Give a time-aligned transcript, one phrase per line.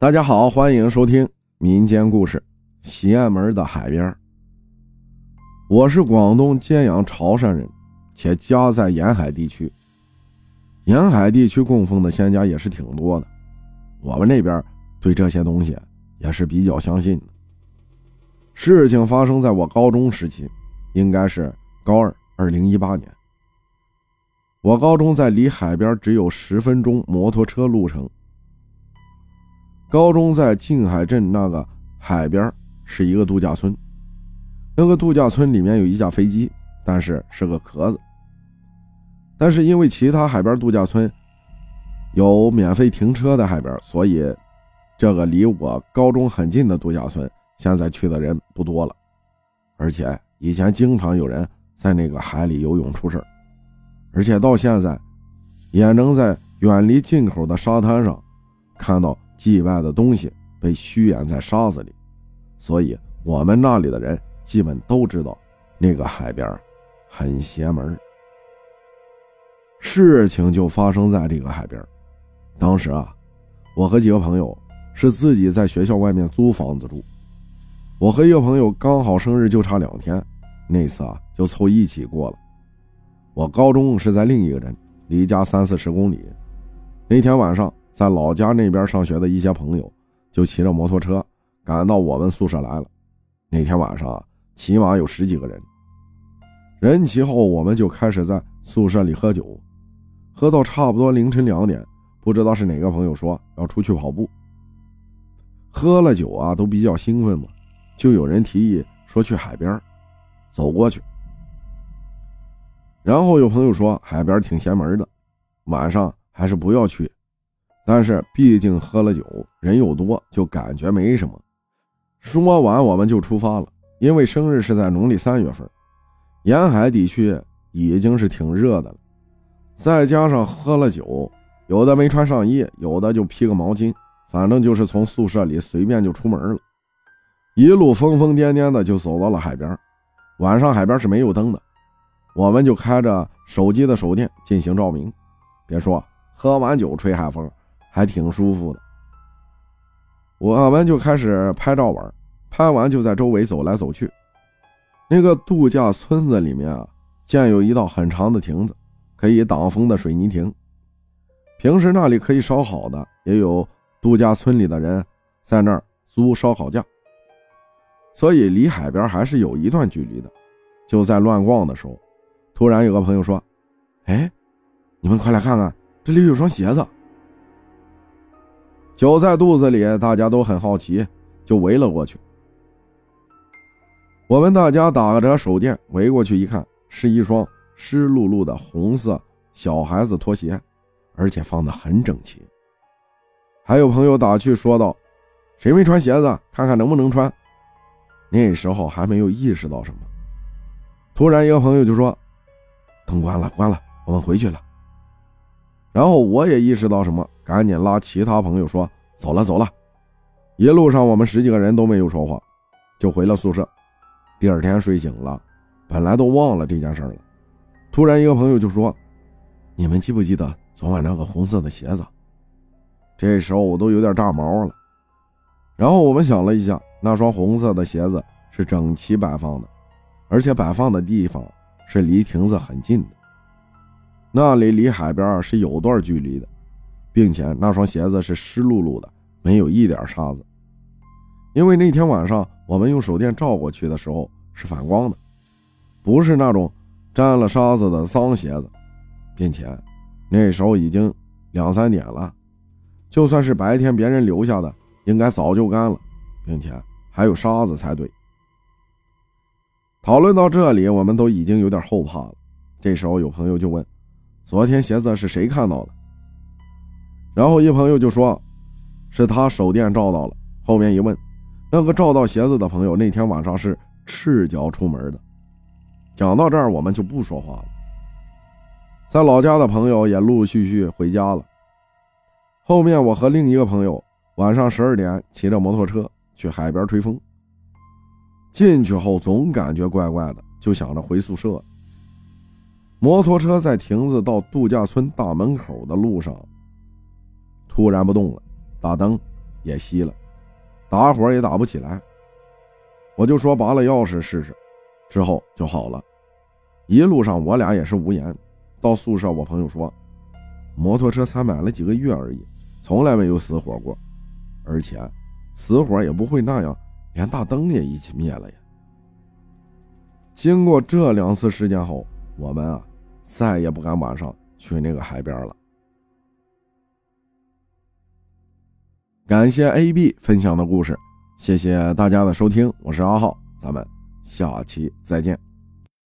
[0.00, 2.40] 大家好，欢迎收听民间故事
[2.88, 4.04] 《邪门的海边》。
[5.68, 7.68] 我是广东揭阳潮汕人，
[8.14, 9.68] 且家在沿海地区。
[10.84, 13.26] 沿海地区供奉的仙家也是挺多的，
[14.00, 14.64] 我们那边
[15.00, 15.76] 对这些东西
[16.18, 17.26] 也是比较相信的。
[18.54, 20.48] 事情发生在我高中时期，
[20.92, 21.52] 应该是
[21.82, 23.12] 高二，二零一八年。
[24.60, 28.08] 我高中在离海边只有十分钟摩托车路程。
[29.90, 31.66] 高中在静海镇那个
[31.98, 32.52] 海边
[32.84, 33.74] 是一个度假村，
[34.76, 36.50] 那个度假村里面有一架飞机，
[36.84, 37.98] 但是是个壳子。
[39.38, 41.10] 但是因为其他海边度假村
[42.12, 44.22] 有免费停车的海边，所以
[44.98, 48.94] 这个离我高中很近的度假村现在去的人不多了。
[49.78, 53.24] 而且以前经常有人在那个海里游泳出事
[54.12, 54.98] 而且到现在
[55.70, 58.20] 也能在远离进口的沙滩上
[58.78, 59.18] 看到。
[59.38, 61.94] 祭拜的东西被虚掩在沙子里，
[62.56, 65.38] 所以我们那里的人基本都知道
[65.78, 66.44] 那个海边
[67.08, 67.96] 很邪门。
[69.78, 71.80] 事情就发生在这个海边。
[72.58, 73.14] 当时啊，
[73.76, 74.58] 我和几个朋友
[74.92, 77.00] 是自己在学校外面租房子住。
[78.00, 80.20] 我和一个朋友刚好生日就差两天，
[80.68, 82.36] 那次啊就凑一起过了。
[83.34, 86.28] 我高中是在另一个镇，离家三四十公里。
[87.06, 87.72] 那天晚上。
[87.98, 89.92] 在老家那边上学的一些朋友，
[90.30, 91.20] 就骑着摩托车
[91.64, 92.84] 赶到我们宿舍来了。
[93.50, 94.22] 那天晚上啊，
[94.54, 95.60] 起码有十几个人。
[96.78, 99.60] 人齐后，我们就开始在宿舍里喝酒，
[100.32, 101.84] 喝到差不多凌晨两点。
[102.20, 104.30] 不知道是哪个朋友说要出去跑步。
[105.68, 107.48] 喝了酒啊，都比较兴奋嘛，
[107.96, 109.76] 就有人提议说去海边
[110.52, 111.02] 走过去。
[113.02, 115.08] 然后有朋友说海边挺邪门的，
[115.64, 117.10] 晚上还是不要去。
[117.88, 119.24] 但是毕竟喝了酒，
[119.60, 121.40] 人又多，就感觉没什么。
[122.20, 123.66] 说完，我们就出发了。
[123.98, 125.66] 因为生日是在农历三月份，
[126.42, 127.34] 沿海地区
[127.72, 128.96] 已经是挺热的了。
[129.74, 131.32] 再加上喝了酒，
[131.68, 133.90] 有的没穿上衣，有的就披个毛巾，
[134.30, 136.58] 反正就是从宿舍里随便就出门了。
[137.56, 139.74] 一路疯疯癫癫的就走到了海边。
[140.40, 141.62] 晚上海边是没有灯的，
[142.34, 145.10] 我们就开着手机的手电进行照明。
[145.66, 146.04] 别说
[146.34, 147.50] 喝完酒吹海风。
[147.98, 148.78] 还挺舒服的，
[150.38, 152.14] 我们就开始拍照玩，
[152.48, 154.08] 拍完就在周围走来走去。
[155.10, 156.86] 那个度假村子里面啊，
[157.26, 158.76] 建有一道很长的亭子，
[159.16, 160.54] 可以挡风的水泥亭。
[161.58, 163.68] 平时那里可以烧烤的，也有
[164.00, 165.04] 度假村里的人
[165.42, 166.84] 在那儿租烧烤架，
[168.14, 170.30] 所以离海边还是有一段距离的。
[170.86, 171.98] 就在乱逛的时候，
[172.54, 173.42] 突然有个朋友说
[174.06, 174.30] ：“哎，
[175.00, 176.86] 你们快来看看，这里有双鞋子。”
[178.98, 181.06] 酒在肚子里，大家都很好奇，
[181.44, 182.18] 就围了过去。
[184.26, 189.22] 我们大家打着手电围过去一看，是一双湿漉漉的红色
[189.52, 190.60] 小孩子拖鞋，
[191.14, 192.42] 而且放得很整齐。
[193.62, 194.96] 还有朋友打趣说道
[195.58, 196.36] ：“谁没穿鞋子？
[196.50, 197.32] 看看能不能穿。”
[198.30, 200.00] 那时候还没有意识到什么，
[201.14, 202.18] 突然一个朋友就说
[203.06, 204.60] ：“灯关了，关了，我们回去了。”
[205.94, 208.86] 然后我也意识到什么，赶紧拉其他朋友说
[209.16, 209.66] ：“走了，走了。”
[210.58, 212.38] 一路上我们十几个人都没有说话，
[212.98, 213.66] 就回了宿舍。
[214.38, 215.40] 第二天睡醒了，
[215.88, 217.14] 本来都忘了这件事了。
[217.90, 218.94] 突然一个朋友就说
[219.74, 222.04] ：“你们记不记得昨晚那个红色的鞋子？”
[223.16, 224.74] 这时候我都有点炸毛了。
[225.74, 229.66] 然后我们想了一下，那双红色的鞋子是整齐摆放的，
[230.28, 231.42] 而且摆放的地方
[231.86, 233.08] 是离亭子很近的。
[234.32, 236.46] 那里离海边是有段距离的，
[237.18, 239.12] 并且那双鞋子是湿漉漉的，
[239.42, 240.46] 没有一点沙子。
[241.52, 245.16] 因为那天晚上我们用手电照过去的时候是反光的，
[246.00, 246.72] 不是那种
[247.12, 248.70] 沾了沙子的脏鞋子，
[249.34, 249.66] 并且
[250.28, 251.12] 那时候已经
[251.50, 252.32] 两三点了，
[253.10, 254.72] 就算是白天别人留下的，
[255.06, 255.98] 应该早就干了，
[256.46, 256.72] 并且
[257.10, 258.08] 还有沙子才对。
[260.02, 262.34] 讨论到这里，我们都已经有点后怕了。
[262.80, 263.84] 这时候有朋友就问。
[264.44, 265.97] 昨天鞋子是谁看到的？
[267.34, 268.40] 然后一朋友就说，
[269.10, 270.34] 是他手电照到了。
[270.64, 271.16] 后面一问，
[271.70, 275.18] 那个照到鞋子的朋友那天晚上是赤脚出门的。
[276.16, 277.64] 讲到这儿，我们就不说话了。
[279.08, 281.42] 在老家的朋友也陆陆续续回家了。
[282.64, 284.02] 后面我和另一个朋友
[284.34, 287.18] 晚上十二点骑着摩托车去海边吹风。
[288.52, 291.62] 进去后总感觉怪怪的，就想着回宿舍。
[292.98, 296.34] 摩托车在亭子到度假村大门口的路上
[297.78, 298.42] 突然不动了，
[298.80, 299.16] 大灯
[299.62, 300.12] 也熄了，
[300.88, 302.02] 打火也打不起来。
[303.14, 304.52] 我就说拔了钥匙试试，
[305.08, 306.02] 之后就好了。
[306.88, 308.34] 一路上我俩也是无言。
[308.80, 309.94] 到宿舍，我朋友说，
[310.74, 312.44] 摩托车才买了几个月而已，
[312.82, 313.96] 从来没有死火过，
[314.64, 314.98] 而且
[315.54, 316.76] 死火也不会那样，
[317.14, 318.56] 连大灯也一起灭了呀。
[320.34, 322.04] 经过这两次事件后，
[322.36, 322.82] 我们啊
[323.22, 325.54] 再也不敢晚上去那个海边了。
[329.28, 330.98] 感谢 A B 分享的故事，
[331.36, 333.86] 谢谢大家的收听，我是阿浩，咱们
[334.22, 335.47] 下期再见。